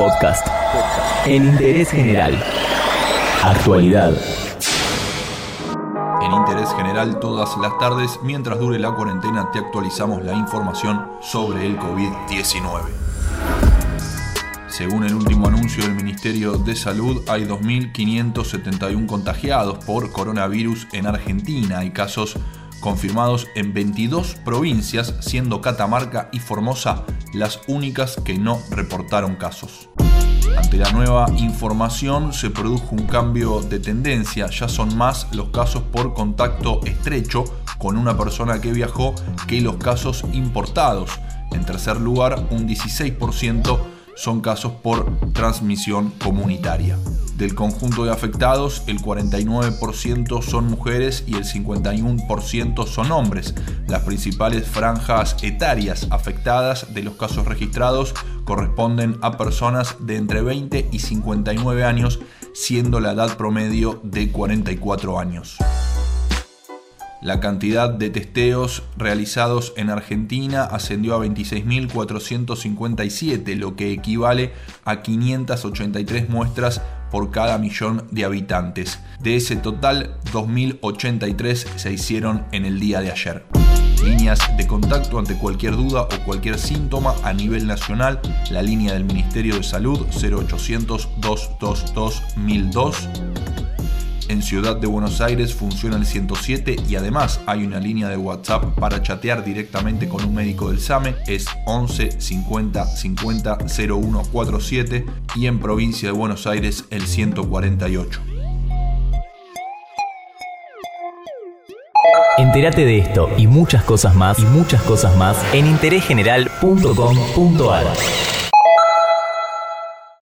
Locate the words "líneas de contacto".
84.04-85.18